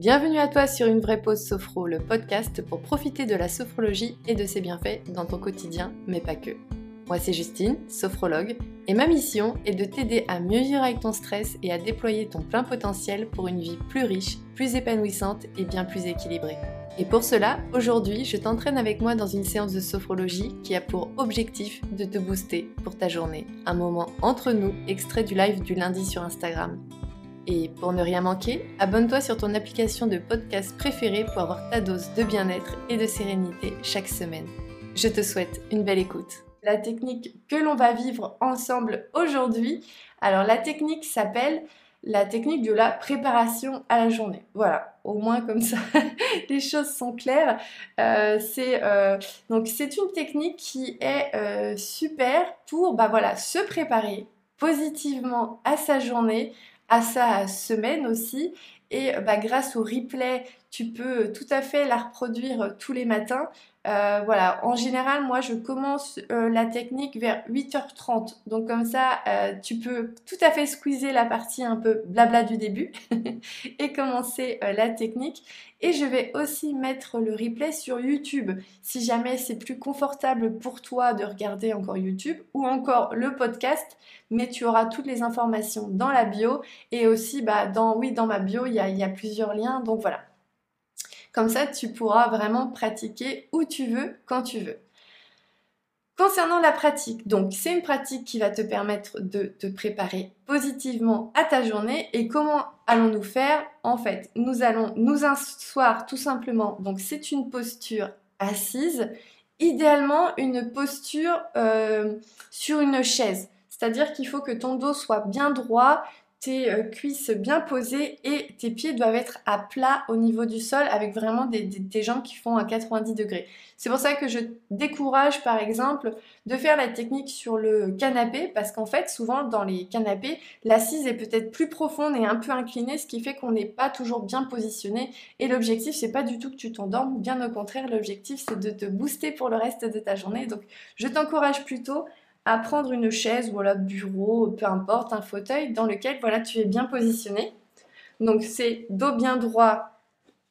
[0.00, 4.16] Bienvenue à toi sur Une vraie pause sophro, le podcast pour profiter de la sophrologie
[4.26, 6.52] et de ses bienfaits dans ton quotidien, mais pas que.
[7.06, 8.56] Moi c'est Justine, sophrologue,
[8.88, 12.28] et ma mission est de t'aider à mieux vivre avec ton stress et à déployer
[12.28, 16.56] ton plein potentiel pour une vie plus riche, plus épanouissante et bien plus équilibrée.
[16.96, 20.80] Et pour cela, aujourd'hui, je t'entraîne avec moi dans une séance de sophrologie qui a
[20.80, 23.46] pour objectif de te booster pour ta journée.
[23.66, 26.80] Un moment entre nous, extrait du live du lundi sur Instagram.
[27.46, 31.80] Et pour ne rien manquer, abonne-toi sur ton application de podcast préférée pour avoir ta
[31.80, 34.46] dose de bien-être et de sérénité chaque semaine.
[34.94, 36.44] Je te souhaite une belle écoute.
[36.62, 39.84] La technique que l'on va vivre ensemble aujourd'hui,
[40.20, 41.62] alors la technique s'appelle
[42.02, 44.42] la technique de la préparation à la journée.
[44.54, 45.78] Voilà, au moins comme ça,
[46.48, 47.58] les choses sont claires.
[47.98, 53.58] Euh, c'est euh, donc c'est une technique qui est euh, super pour bah voilà se
[53.58, 54.26] préparer
[54.58, 56.52] positivement à sa journée,
[56.90, 58.54] à sa semaine aussi.
[58.90, 63.48] Et bah, grâce au replay, tu peux tout à fait la reproduire tous les matins.
[63.86, 68.36] Euh, voilà, en général, moi je commence euh, la technique vers 8h30.
[68.46, 72.44] Donc comme ça, euh, tu peux tout à fait squeezer la partie un peu blabla
[72.44, 72.92] du début
[73.78, 75.42] et commencer la technique.
[75.80, 80.82] Et je vais aussi mettre le replay sur YouTube si jamais c'est plus confortable pour
[80.82, 83.96] toi de regarder encore YouTube ou encore le podcast.
[84.30, 86.60] Mais tu auras toutes les informations dans la bio
[86.92, 89.80] et aussi bah, dans, oui, dans ma bio, il y a plusieurs liens.
[89.80, 90.20] Donc voilà.
[91.32, 94.78] Comme ça, tu pourras vraiment pratiquer où tu veux, quand tu veux.
[96.16, 101.32] Concernant la pratique, donc c'est une pratique qui va te permettre de te préparer positivement
[101.34, 102.10] à ta journée.
[102.12, 103.64] Et comment allons-nous faire?
[103.84, 106.76] En fait, nous allons nous asseoir tout simplement.
[106.80, 109.08] Donc c'est une posture assise,
[109.60, 112.16] idéalement une posture euh,
[112.50, 113.48] sur une chaise.
[113.70, 116.04] C'est-à-dire qu'il faut que ton dos soit bien droit,
[116.40, 120.58] tes euh, cuisses bien posées et tes pieds doivent être à plat au niveau du
[120.58, 123.46] sol avec vraiment des, jambes qui font à 90 degrés.
[123.76, 124.38] C'est pour ça que je
[124.70, 126.14] décourage par exemple
[126.46, 131.06] de faire la technique sur le canapé parce qu'en fait souvent dans les canapés l'assise
[131.06, 134.22] est peut-être plus profonde et un peu inclinée ce qui fait qu'on n'est pas toujours
[134.22, 135.10] bien positionné.
[135.40, 138.70] Et l'objectif c'est pas du tout que tu t'endormes, bien au contraire l'objectif c'est de
[138.70, 140.46] te booster pour le reste de ta journée.
[140.46, 140.62] Donc
[140.96, 142.06] je t'encourage plutôt
[142.44, 146.58] à prendre une chaise ou un bureau, peu importe, un fauteuil dans lequel voilà, tu
[146.58, 147.52] es bien positionné.
[148.18, 150.00] Donc c'est dos bien droit,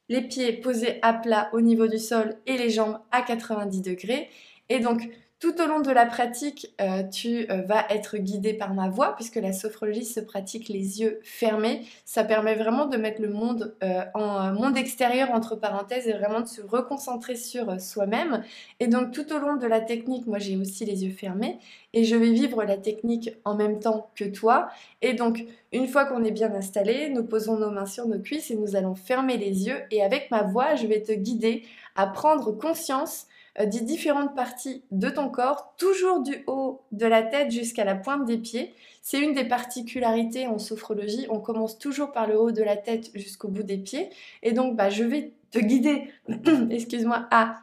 [0.08, 4.30] les pieds posés à plat au niveau du sol et les jambes à 90 degrés.
[4.70, 8.74] Et donc tout au long de la pratique, euh, tu euh, vas être guidé par
[8.74, 11.86] ma voix puisque la sophrologie se pratique les yeux fermés.
[12.04, 16.42] Ça permet vraiment de mettre le monde euh, en monde extérieur entre parenthèses et vraiment
[16.42, 18.44] de se reconcentrer sur soi-même.
[18.82, 21.58] Et donc tout au long de la technique, moi j'ai aussi les yeux fermés
[21.94, 24.68] et je vais vivre la technique en même temps que toi.
[25.02, 28.52] Et donc une fois qu'on est bien installé, nous posons nos mains sur nos cuisses
[28.52, 31.64] et nous allons fermer les yeux et avec ma voix, je vais te guider
[31.96, 37.52] à prendre conscience des différentes parties de ton corps, toujours du haut de la tête
[37.52, 38.74] jusqu'à la pointe des pieds.
[39.02, 41.26] C'est une des particularités en sophrologie.
[41.30, 44.10] On commence toujours par le haut de la tête jusqu'au bout des pieds.
[44.44, 46.10] Et donc, bah, je vais te guider,
[46.70, 47.62] excuse-moi, à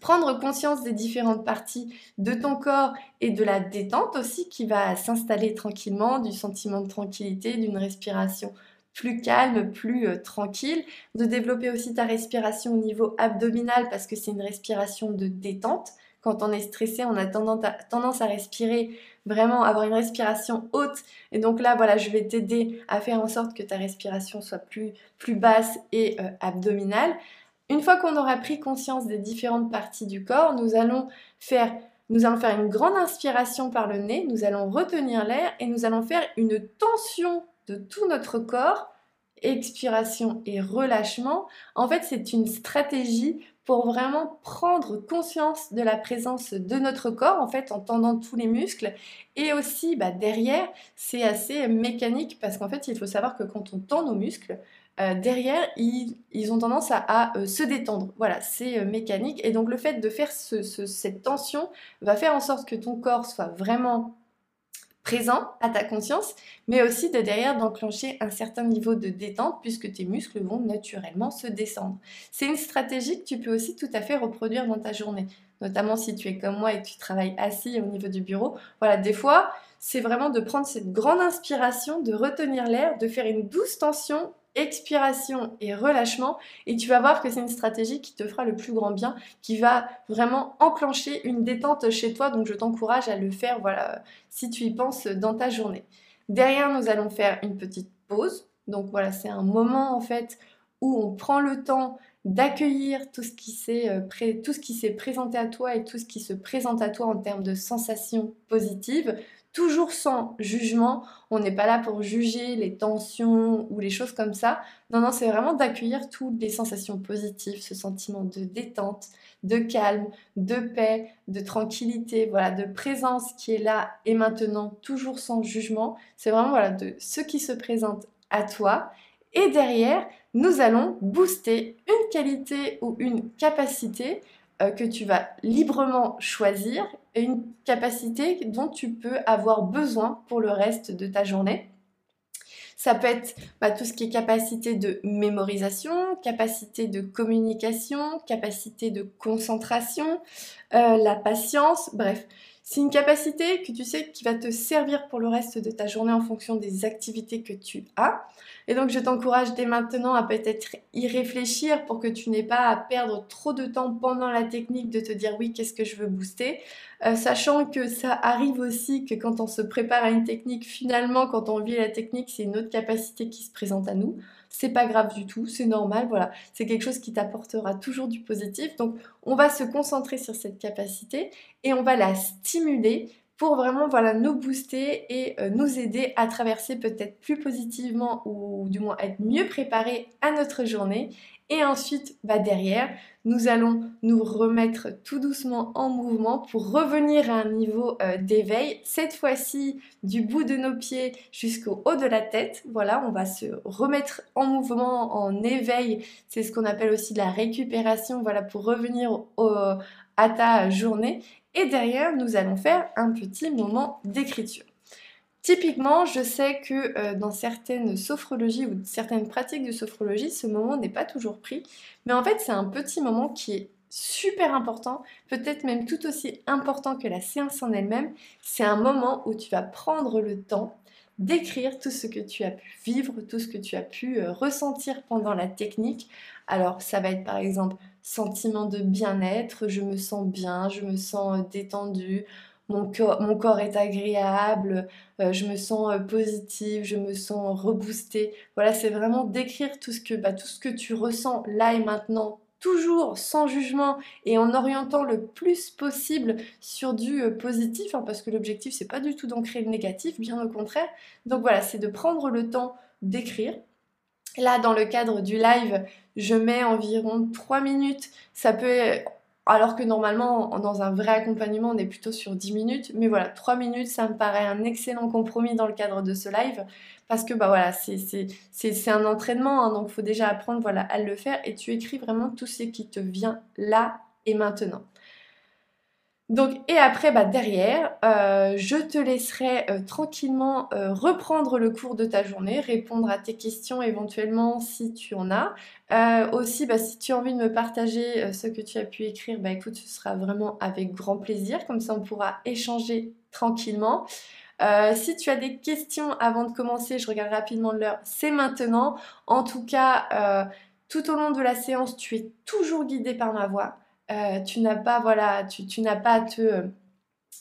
[0.00, 4.96] prendre conscience des différentes parties de ton corps et de la détente aussi qui va
[4.96, 8.54] s'installer tranquillement, du sentiment de tranquillité, d'une respiration
[8.94, 14.16] plus calme, plus euh, tranquille, de développer aussi ta respiration au niveau abdominal parce que
[14.16, 15.92] c'est une respiration de détente.
[16.20, 21.02] Quand on est stressé, on a tendance à, respirer vraiment, avoir une respiration haute.
[21.32, 24.58] Et donc là, voilà, je vais t'aider à faire en sorte que ta respiration soit
[24.58, 27.12] plus, plus basse et euh, abdominale.
[27.70, 31.08] Une fois qu'on aura pris conscience des différentes parties du corps, nous allons
[31.40, 31.72] faire
[32.10, 35.86] nous allons faire une grande inspiration par le nez, nous allons retenir l'air et nous
[35.86, 38.92] allons faire une tension de tout notre corps,
[39.42, 46.52] expiration et relâchement, en fait c'est une stratégie pour vraiment prendre conscience de la présence
[46.52, 48.94] de notre corps, en fait en tendant tous les muscles.
[49.36, 53.72] Et aussi bah, derrière, c'est assez mécanique parce qu'en fait il faut savoir que quand
[53.72, 54.58] on tend nos muscles,
[55.00, 58.12] euh, derrière, ils, ont tendance à, euh, se détendre.
[58.18, 59.40] Voilà, c'est euh, mécanique.
[59.44, 61.70] Et donc le fait de faire cette tension
[62.02, 64.14] va faire en sorte que ton corps soit vraiment
[65.02, 66.34] présent à ta conscience,
[66.68, 71.30] mais aussi de derrière d'enclencher un certain niveau de détente puisque tes muscles vont naturellement
[71.30, 71.98] se descendre.
[72.30, 75.26] C'est une stratégie que tu peux aussi tout à fait reproduire dans ta journée,
[75.60, 78.56] notamment si tu es comme moi et que tu travailles assis au niveau du bureau.
[78.80, 83.26] Voilà, des fois, c'est vraiment de prendre cette grande inspiration, de retenir l'air, de faire
[83.26, 88.14] une douce tension expiration et relâchement et tu vas voir que c'est une stratégie qui
[88.14, 92.30] te fera le plus grand bien, qui va vraiment enclencher une détente chez toi.
[92.30, 95.84] Donc je t'encourage à le faire voilà si tu y penses dans ta journée.
[96.28, 98.48] Derrière, nous allons faire une petite pause.
[98.68, 100.38] Donc voilà, c'est un moment en fait
[100.80, 104.90] où on prend le temps d'accueillir tout ce qui s'est euh, tout ce qui s'est
[104.90, 108.34] présenté à toi et tout ce qui se présente à toi en termes de sensations
[108.48, 109.18] positives,
[109.52, 111.04] toujours sans jugement.
[111.30, 114.60] On n'est pas là pour juger les tensions ou les choses comme ça.
[114.90, 119.08] Non, non, c'est vraiment d'accueillir toutes les sensations positives, ce sentiment de détente,
[119.42, 120.06] de calme,
[120.36, 125.96] de paix, de tranquillité, voilà, de présence qui est là et maintenant, toujours sans jugement.
[126.16, 128.90] C'est vraiment voilà de ce qui se présente à toi.
[129.34, 134.22] Et derrière, nous allons booster une qualité ou une capacité
[134.70, 140.50] que tu vas librement choisir et une capacité dont tu peux avoir besoin pour le
[140.50, 141.68] reste de ta journée.
[142.76, 148.90] Ça peut être bah, tout ce qui est capacité de mémorisation, capacité de communication, capacité
[148.90, 150.20] de concentration,
[150.74, 152.26] euh, la patience, bref.
[152.64, 155.88] C'est une capacité que tu sais qui va te servir pour le reste de ta
[155.88, 158.24] journée en fonction des activités que tu as.
[158.68, 162.68] Et donc je t'encourage dès maintenant à peut-être y réfléchir pour que tu n'aies pas
[162.68, 165.96] à perdre trop de temps pendant la technique de te dire oui, qu'est-ce que je
[165.96, 166.60] veux booster.
[167.04, 171.26] Euh, sachant que ça arrive aussi que quand on se prépare à une technique, finalement
[171.26, 174.18] quand on vit la technique, c'est une autre capacité qui se présente à nous
[174.52, 176.30] c'est pas grave du tout, c'est normal, voilà.
[176.52, 178.76] C'est quelque chose qui t'apportera toujours du positif.
[178.76, 181.30] Donc, on va se concentrer sur cette capacité
[181.64, 186.28] et on va la stimuler pour vraiment voilà, nous booster et euh, nous aider à
[186.28, 191.10] traverser peut-être plus positivement ou du moins être mieux préparé à notre journée
[191.52, 192.88] et ensuite, bah derrière,
[193.26, 198.80] nous allons nous remettre tout doucement en mouvement pour revenir à un niveau euh, d'éveil.
[198.84, 202.62] Cette fois-ci, du bout de nos pieds jusqu'au haut de la tête.
[202.72, 206.02] Voilà, on va se remettre en mouvement, en éveil.
[206.26, 208.22] C'est ce qu'on appelle aussi la récupération.
[208.22, 209.20] Voilà, pour revenir
[210.16, 211.22] à ta journée.
[211.54, 214.64] Et derrière, nous allons faire un petit moment d'écriture.
[215.42, 220.76] Typiquement, je sais que euh, dans certaines sophrologies ou certaines pratiques de sophrologie, ce moment
[220.76, 221.64] n'est pas toujours pris.
[222.06, 226.40] Mais en fait, c'est un petit moment qui est super important, peut-être même tout aussi
[226.46, 228.12] important que la séance en elle-même.
[228.40, 230.78] C'est un moment où tu vas prendre le temps
[231.18, 234.32] d'écrire tout ce que tu as pu vivre, tout ce que tu as pu euh,
[234.32, 236.08] ressentir pendant la technique.
[236.46, 240.96] Alors, ça va être par exemple sentiment de bien-être, je me sens bien, je me
[240.96, 242.24] sens euh, détendue
[242.72, 244.88] mon corps, est agréable,
[245.20, 248.34] euh, je me sens euh, positive, je me sens reboostée.
[248.54, 251.84] Voilà, c'est vraiment décrire tout ce que, bah, tout ce que tu ressens là et
[251.84, 258.02] maintenant, toujours sans jugement et en orientant le plus possible sur du euh, positif, hein,
[258.06, 260.88] parce que l'objectif c'est pas du tout d'ancrer le négatif, bien au contraire.
[261.26, 263.54] Donc voilà, c'est de prendre le temps d'écrire.
[264.38, 265.84] Là, dans le cadre du live,
[266.16, 268.10] je mets environ 3 minutes.
[268.32, 268.66] Ça peut
[269.46, 272.92] alors que normalement, dans un vrai accompagnement, on est plutôt sur 10 minutes.
[272.94, 276.28] Mais voilà, 3 minutes, ça me paraît un excellent compromis dans le cadre de ce
[276.28, 276.64] live.
[277.08, 280.98] Parce que bah voilà, c'est un entraînement, hein, donc il faut déjà apprendre voilà, à
[280.98, 281.40] le faire.
[281.44, 284.82] Et tu écris vraiment tout ce qui te vient là et maintenant.
[286.32, 291.94] Donc, et après, bah, derrière, euh, je te laisserai euh, tranquillement euh, reprendre le cours
[291.94, 295.54] de ta journée, répondre à tes questions éventuellement si tu en as.
[296.32, 299.38] aussi, bah, si tu as envie de me partager ce que tu as pu écrire,
[299.40, 301.66] bah écoute, ce sera vraiment avec grand plaisir.
[301.66, 304.06] Comme ça, on pourra échanger tranquillement.
[304.94, 308.96] si tu as des questions avant de commencer, je regarde rapidement l'heure, c'est maintenant.
[309.26, 310.48] En tout cas,
[310.88, 313.81] tout au long de la séance, tu es toujours guidé par ma voix.
[314.10, 316.24] Euh, tu n'as pas, voilà, tu, n'as pas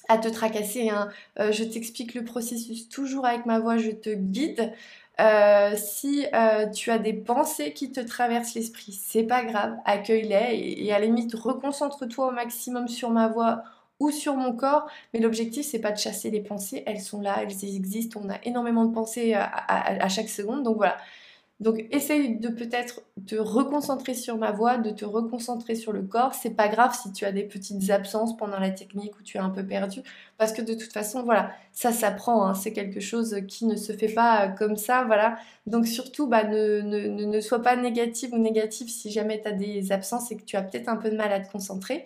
[0.08, 0.90] à te, tracasser.
[0.90, 1.10] Hein.
[1.40, 4.72] Euh, je t'explique le processus toujours avec ma voix, je te guide.
[5.20, 6.26] Euh, si
[6.74, 11.06] tu as des pensées qui te traversent l'esprit, c'est pas grave, accueille-les et, à la
[11.06, 13.64] limite reconcentre-toi au maximum sur ma voix
[14.00, 14.88] ou sur mon corps.
[15.14, 18.20] Mais l'objectif c'est pas de chasser les pensées, elles sont là, elles existent.
[18.24, 20.98] On a énormément de pensées à chaque seconde, donc voilà.
[21.62, 26.34] Donc essaye de peut-être te reconcentrer sur ma voix, de te reconcentrer sur le corps.
[26.34, 29.40] C'est pas grave si tu as des petites absences pendant la technique ou tu es
[29.40, 30.02] un peu perdu,
[30.40, 32.48] parce que de toute façon, voilà, ça s'apprend.
[32.48, 32.56] Hein.
[32.56, 35.38] c'est quelque chose qui ne se fait pas comme ça, voilà.
[35.68, 39.52] Donc surtout, bah, ne, ne, ne sois pas négative ou négatif si jamais tu as
[39.52, 42.06] des absences et que tu as peut-être un peu de mal à te concentrer.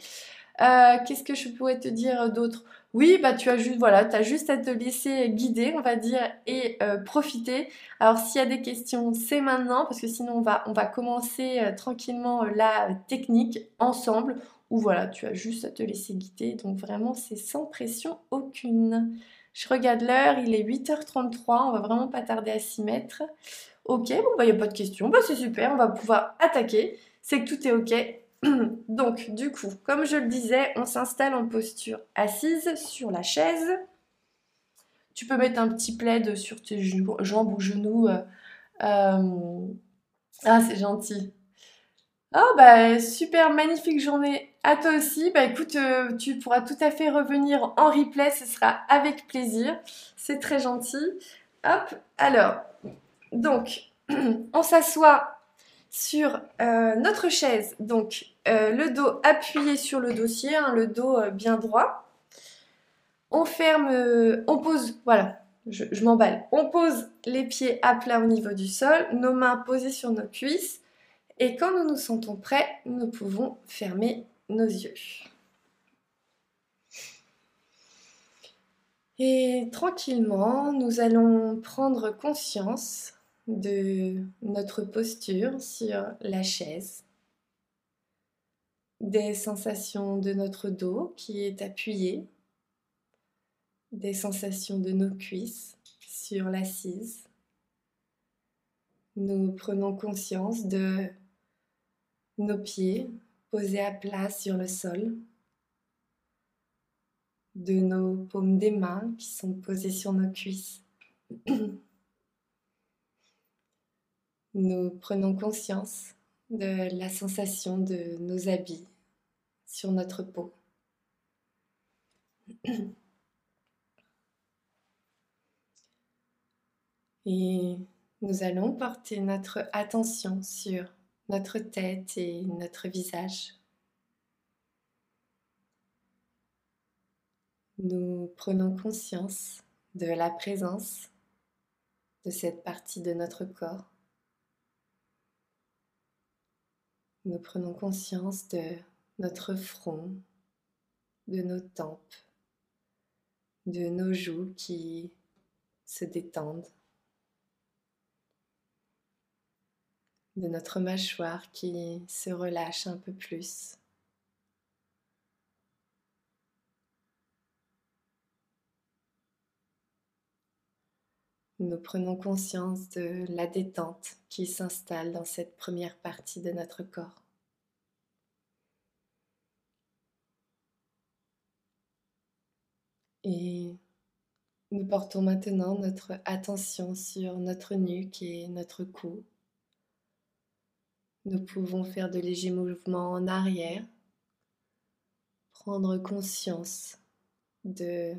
[0.61, 2.63] Euh, qu'est-ce que je pourrais te dire d'autre?
[2.93, 6.21] Oui, bah tu as juste voilà, as juste à te laisser guider, on va dire,
[6.47, 7.67] et euh, profiter.
[7.99, 11.75] Alors s'il y a des questions, c'est maintenant, parce que sinon on va, commencer euh,
[11.75, 14.37] tranquillement la technique ensemble.
[14.71, 16.53] Ou voilà, tu as juste à te laisser guider.
[16.53, 19.17] Donc vraiment, c'est sans pression aucune.
[19.53, 23.23] Je regarde l'heure, il est 8h33, on va vraiment pas tarder à s'y mettre.
[23.85, 26.35] Ok, bon bah il n'y a pas de questions, bah c'est super, on va pouvoir
[26.39, 26.97] attaquer.
[27.21, 27.93] C'est que tout est ok,
[28.89, 33.79] Donc, du coup, comme je le disais, on s'installe en posture assise sur la chaise.
[35.13, 38.07] Tu peux mettre un petit plaid sur tes jambes ou genoux.
[38.07, 38.21] Euh,
[38.83, 39.67] euh,
[40.43, 41.33] Ah, c'est gentil.
[42.35, 45.31] Oh, bah, super, magnifique journée à toi aussi.
[45.31, 49.79] Bah, écoute, euh, tu pourras tout à fait revenir en replay, ce sera avec plaisir.
[50.17, 50.97] C'est très gentil.
[51.63, 52.57] Hop, alors,
[53.31, 53.91] donc,
[54.53, 55.39] on s'assoit
[55.89, 61.57] sur notre chaise, donc euh, le dos appuyé sur le dossier, hein, le dos bien
[61.57, 62.07] droit.
[63.31, 63.89] On ferme,
[64.47, 66.45] on pose, voilà, je, m'emballe.
[66.51, 70.27] On pose les pieds à plat au niveau du sol, nos mains posées sur nos
[70.27, 70.81] cuisses.
[71.39, 74.93] Et quand nous nous sentons prêts, nous pouvons fermer nos yeux.
[79.17, 83.13] Et tranquillement, nous allons prendre conscience
[83.47, 87.04] de notre posture sur la chaise,
[89.01, 92.27] des sensations de notre dos qui est appuyé
[93.91, 97.27] des sensations de nos cuisses sur l'assise.
[99.15, 101.07] Nous prenons conscience de
[102.37, 103.09] nos pieds
[103.51, 105.15] posés à plat sur le sol,
[107.55, 110.81] de nos paumes des mains qui sont posées sur nos cuisses.
[114.53, 116.14] Nous prenons conscience
[116.49, 118.87] de la sensation de nos habits
[119.65, 120.53] sur notre peau.
[127.27, 127.75] Et
[128.21, 130.93] nous allons porter notre attention sur
[131.29, 133.55] notre tête et notre visage.
[137.79, 139.63] Nous prenons conscience
[139.95, 141.09] de la présence
[142.25, 143.94] de cette partie de notre corps.
[147.25, 148.77] Nous prenons conscience de
[149.17, 150.11] notre front,
[151.27, 152.15] de nos tempes,
[153.65, 155.11] de nos joues qui
[155.85, 156.67] se détendent.
[160.35, 163.75] de notre mâchoire qui se relâche un peu plus.
[171.59, 177.23] Nous prenons conscience de la détente qui s'installe dans cette première partie de notre corps.
[183.23, 183.73] Et
[184.71, 189.23] nous portons maintenant notre attention sur notre nuque et notre cou.
[191.23, 193.83] Nous pouvons faire de légers mouvements en arrière,
[195.53, 196.99] prendre conscience
[197.63, 198.15] de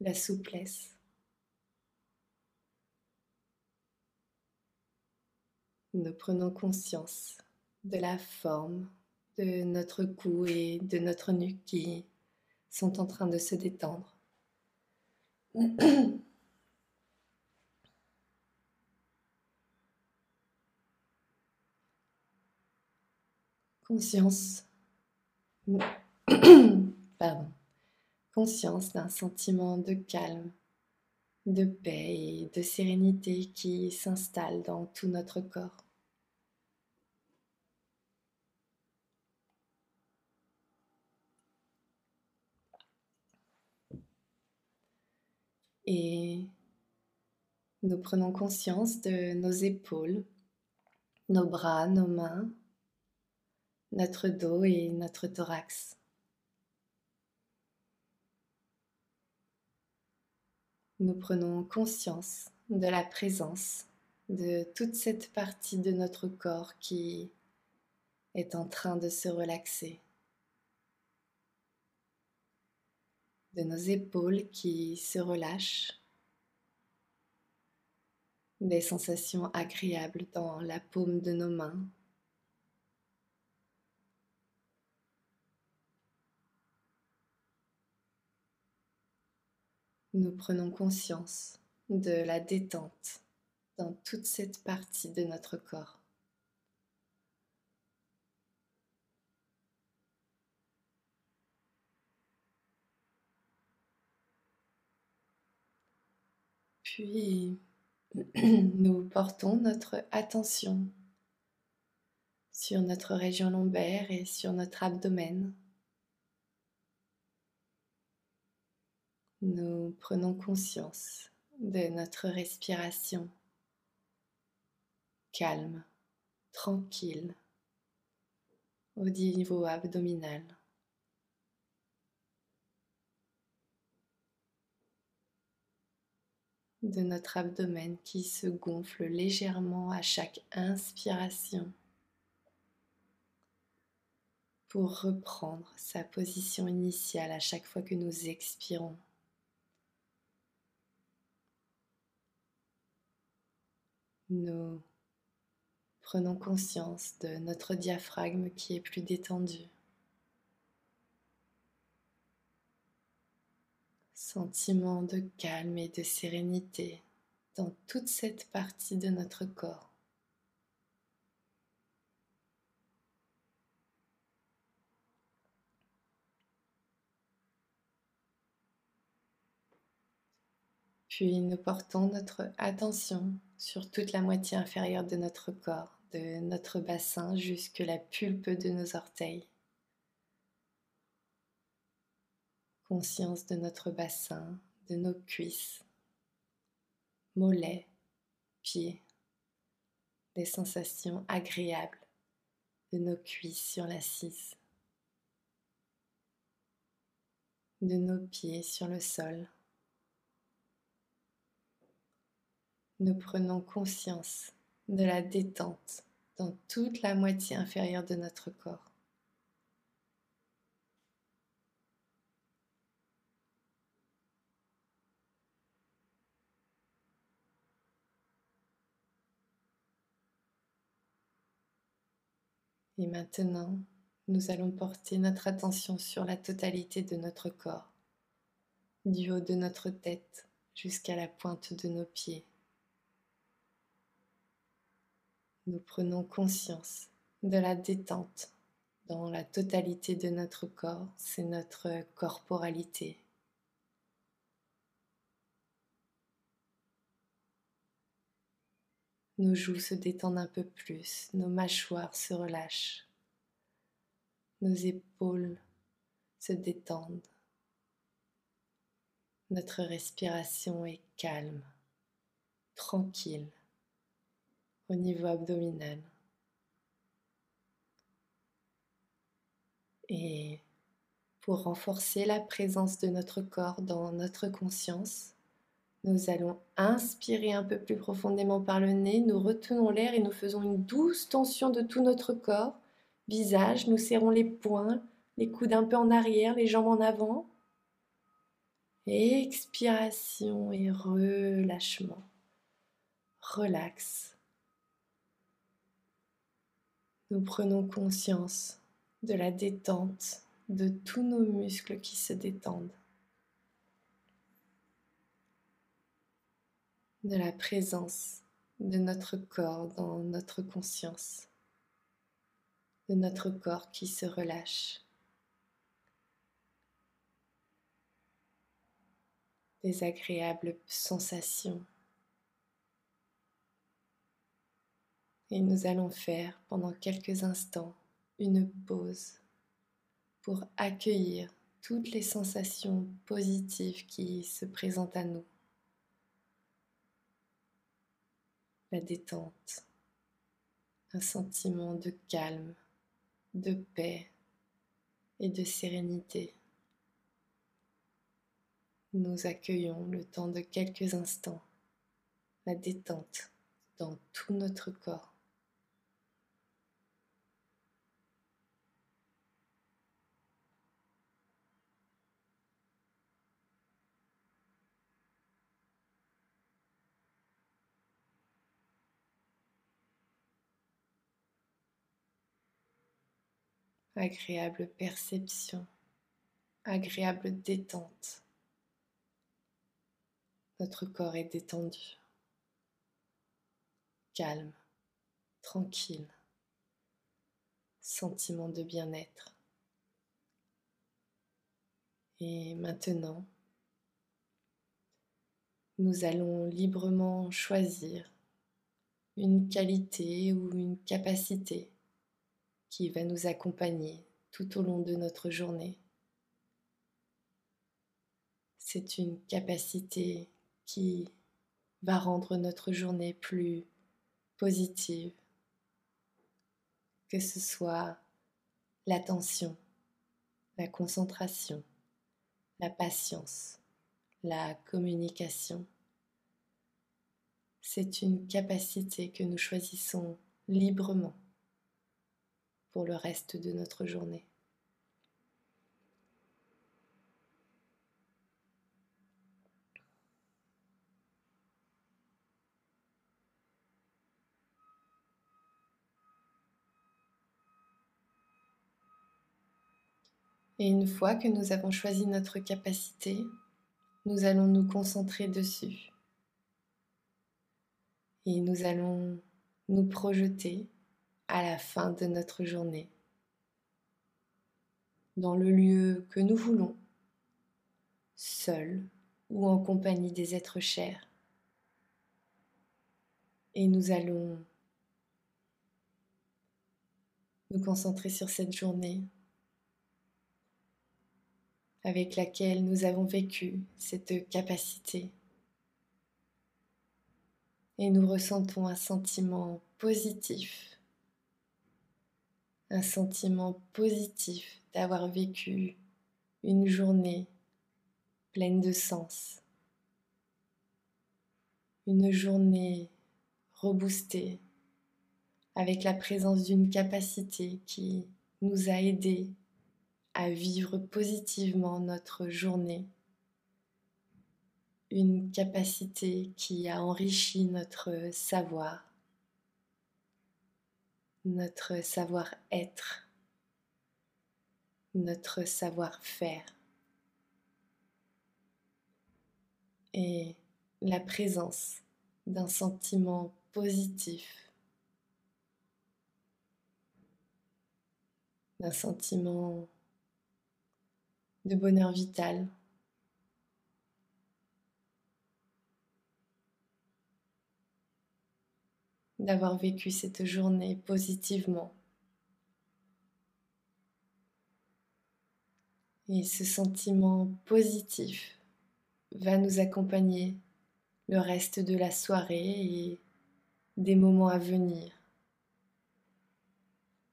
[0.00, 0.97] la souplesse.
[5.98, 7.36] Nous prenons conscience
[7.82, 8.88] de la forme
[9.36, 12.04] de notre cou et de notre nuque qui
[12.70, 14.16] sont en train de se détendre.
[23.84, 24.64] conscience,
[27.18, 27.50] pardon,
[28.32, 30.52] conscience d'un sentiment de calme,
[31.46, 35.87] de paix et de sérénité qui s'installe dans tout notre corps.
[45.90, 46.46] Et
[47.82, 50.22] nous prenons conscience de nos épaules,
[51.30, 52.50] nos bras, nos mains,
[53.92, 55.96] notre dos et notre thorax.
[61.00, 63.86] Nous prenons conscience de la présence
[64.28, 67.32] de toute cette partie de notre corps qui
[68.34, 70.02] est en train de se relaxer.
[73.54, 75.92] De nos épaules qui se relâchent.
[78.60, 81.88] Des sensations agréables dans la paume de nos mains
[90.18, 93.20] nous prenons conscience de la détente
[93.76, 95.97] dans toute cette partie de notre corps.
[106.98, 107.60] Puis
[108.34, 110.90] nous portons notre attention
[112.50, 115.54] sur notre région lombaire et sur notre abdomen.
[119.42, 123.30] nous prenons conscience de notre respiration
[125.30, 125.84] calme,
[126.50, 127.36] tranquille
[128.96, 130.57] au niveau abdominal.
[136.82, 141.72] De notre abdomen qui se gonfle légèrement à chaque inspiration
[144.68, 148.96] pour reprendre sa position initiale à chaque fois que nous expirons.
[154.30, 154.82] Nous
[156.02, 159.68] prenons conscience de notre diaphragme qui est plus détendu.
[164.30, 167.02] Sentiment de calme et de sérénité
[167.56, 169.90] dans toute cette partie de notre corps.
[181.08, 186.80] Puis nous portons notre attention sur toute la moitié inférieure de notre corps, de notre
[186.80, 189.46] bassin jusque la pulpe de nos orteils.
[192.88, 195.84] Conscience de notre bassin, de nos cuisses,
[197.36, 197.86] mollets,
[198.62, 199.02] pieds,
[200.34, 202.00] des sensations agréables
[202.92, 204.54] de nos cuisses sur l'assise,
[207.82, 209.48] de nos pieds sur le sol.
[213.00, 214.52] nous prenons conscience
[214.88, 216.02] de la détente
[216.36, 218.87] dans toute la moitié inférieure de notre corps.
[232.98, 233.78] Et maintenant,
[234.26, 237.92] nous allons porter notre attention sur la totalité de notre corps,
[239.04, 242.44] du haut de notre tête jusqu'à la pointe de nos pieds.
[245.68, 247.08] nous prenons conscience
[247.42, 248.50] de la détente
[249.06, 253.18] dans la totalité de notre corps, c'est notre corporalité.
[259.38, 263.06] Nos joues se détendent un peu plus, nos mâchoires se relâchent,
[264.60, 265.56] nos épaules
[266.40, 267.26] se détendent,
[269.50, 271.62] notre respiration est calme,
[272.74, 273.48] tranquille
[274.88, 276.00] au niveau abdominal.
[280.08, 280.60] Et
[281.42, 285.34] pour renforcer la présence de notre corps dans notre conscience,
[286.08, 290.32] nous allons inspirer un peu plus profondément par le nez, nous retenons l'air et nous
[290.32, 292.78] faisons une douce tension de tout notre corps.
[293.28, 295.02] Visage, nous serrons les poings,
[295.36, 297.46] les coudes un peu en arrière, les jambes en avant.
[299.06, 302.22] Expiration et relâchement.
[303.40, 304.38] Relax
[307.30, 308.80] nous prenons conscience
[309.22, 312.92] de la détente de tous nos muscles qui se détendent,
[317.28, 318.40] de la présence
[318.80, 321.46] de notre corps dans notre conscience,
[323.10, 325.02] de notre corps qui se relâche,
[329.84, 331.84] des agréables sensations
[335.50, 337.94] Et nous allons faire pendant quelques instants
[338.38, 339.40] une pause
[340.42, 345.44] pour accueillir toutes les sensations positives qui se présentent à nous.
[348.90, 349.84] La détente,
[351.12, 352.74] un sentiment de calme,
[353.54, 354.30] de paix
[355.40, 356.54] et de sérénité.
[359.12, 361.62] Nous accueillons le temps de quelques instants
[362.68, 363.50] la détente
[363.98, 365.37] dans tout notre corps.
[384.18, 385.86] Agréable perception,
[386.84, 388.42] agréable détente.
[390.80, 392.18] Notre corps est détendu,
[394.34, 394.72] calme,
[395.62, 396.26] tranquille,
[398.00, 399.54] sentiment de bien-être.
[402.40, 403.44] Et maintenant,
[405.98, 408.28] nous allons librement choisir
[409.36, 411.88] une qualité ou une capacité
[412.90, 415.98] qui va nous accompagner tout au long de notre journée.
[418.78, 420.50] C'est une capacité
[420.86, 421.28] qui
[422.02, 423.84] va rendre notre journée plus
[424.56, 425.34] positive,
[427.28, 428.18] que ce soit
[429.06, 429.76] l'attention,
[430.78, 431.82] la concentration,
[432.80, 433.78] la patience,
[434.42, 435.86] la communication,
[437.90, 441.34] c'est une capacité que nous choisissons librement
[442.98, 444.44] pour le reste de notre journée.
[460.80, 463.38] Et une fois que nous avons choisi notre capacité,
[464.26, 466.10] nous allons nous concentrer dessus.
[468.44, 469.40] Et nous allons
[469.88, 470.88] nous projeter
[471.48, 473.08] à la fin de notre journée
[475.38, 476.96] dans le lieu que nous voulons,
[478.36, 479.06] seul
[479.50, 481.28] ou en compagnie des êtres chers.
[483.74, 484.58] Et nous allons
[487.70, 489.22] nous concentrer sur cette journée
[492.02, 495.30] avec laquelle nous avons vécu cette capacité.
[497.98, 500.97] Et nous ressentons un sentiment positif,
[502.90, 505.96] un sentiment positif d'avoir vécu
[506.64, 507.46] une journée
[508.52, 509.62] pleine de sens,
[512.06, 513.10] une journée
[513.74, 514.58] reboostée
[515.74, 518.26] avec la présence d'une capacité qui
[518.62, 519.52] nous a aidés
[520.34, 523.06] à vivre positivement notre journée,
[525.10, 529.07] une capacité qui a enrichi notre savoir,
[531.48, 533.26] notre savoir-être,
[535.14, 536.64] notre savoir-faire
[540.12, 540.54] et
[541.00, 542.02] la présence
[542.46, 544.70] d'un sentiment positif,
[548.80, 549.88] d'un sentiment
[551.64, 552.66] de bonheur vital.
[559.48, 561.94] D'avoir vécu cette journée positivement.
[566.28, 568.58] Et ce sentiment positif
[569.32, 570.54] va nous accompagner
[571.30, 573.20] le reste de la soirée et
[573.96, 575.10] des moments à venir.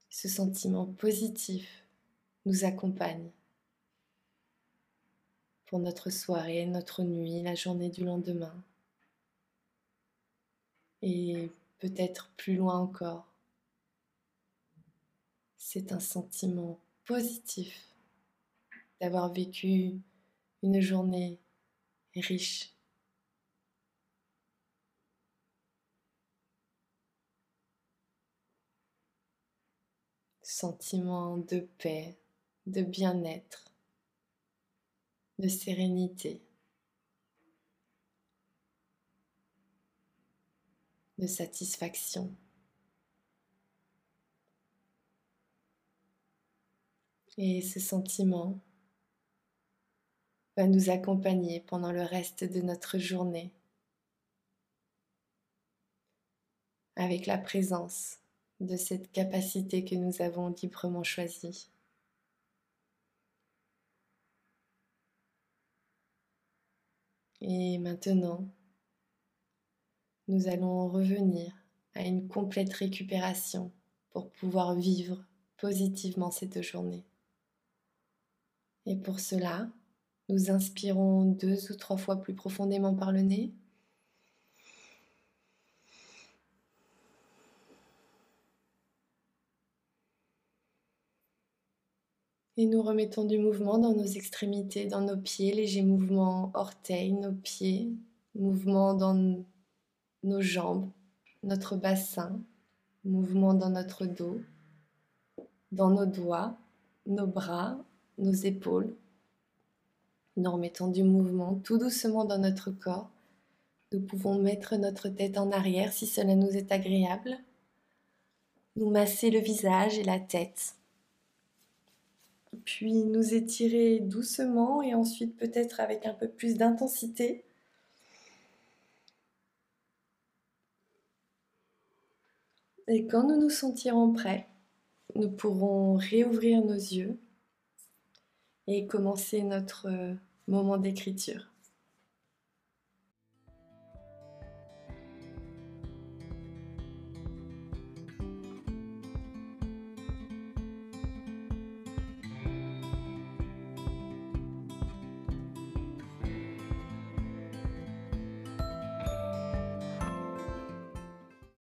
[0.08, 1.84] Ce sentiment positif
[2.46, 3.28] nous accompagne
[5.66, 8.54] pour notre soirée, notre nuit, la journée du lendemain.
[11.02, 13.32] Et peut-être plus loin encore.
[15.56, 17.94] C'est un sentiment positif
[19.00, 20.00] d'avoir vécu
[20.62, 21.40] une journée
[22.14, 22.72] riche.
[30.42, 32.16] Sentiment de paix,
[32.66, 33.66] de bien-être
[35.38, 36.40] de sérénité,
[41.18, 42.34] de satisfaction.
[47.38, 48.60] Et ce sentiment
[50.56, 53.52] va nous accompagner pendant le reste de notre journée
[56.96, 58.18] avec la présence
[58.60, 61.68] de cette capacité que nous avons librement choisie.
[67.42, 68.48] Et maintenant,
[70.28, 71.52] nous allons revenir
[71.94, 73.72] à une complète récupération
[74.10, 75.24] pour pouvoir vivre
[75.56, 77.04] positivement cette journée.
[78.86, 79.68] Et pour cela,
[80.28, 83.52] nous inspirons deux ou trois fois plus profondément par le nez.
[92.58, 97.34] Et nous remettons du mouvement dans nos extrémités, dans nos pieds, légers mouvements orteils, nos
[97.34, 97.92] pieds,
[98.34, 99.44] mouvements dans
[100.26, 100.90] nos jambes,
[101.42, 102.38] notre bassin,
[103.04, 104.40] mouvements dans notre dos,
[105.72, 106.58] dans nos doigts,
[107.06, 107.78] nos bras,
[108.18, 108.94] nos épaules.
[110.36, 113.08] Nous remettons du mouvement tout doucement dans notre corps.
[113.92, 117.38] Nous pouvons mettre notre tête en arrière si cela nous est agréable.
[118.76, 120.76] Nous masser le visage et la tête
[122.66, 127.44] puis nous étirer doucement et ensuite peut-être avec un peu plus d'intensité.
[132.88, 134.46] Et quand nous nous sentirons prêts,
[135.14, 137.18] nous pourrons réouvrir nos yeux
[138.66, 139.88] et commencer notre
[140.46, 141.50] moment d'écriture.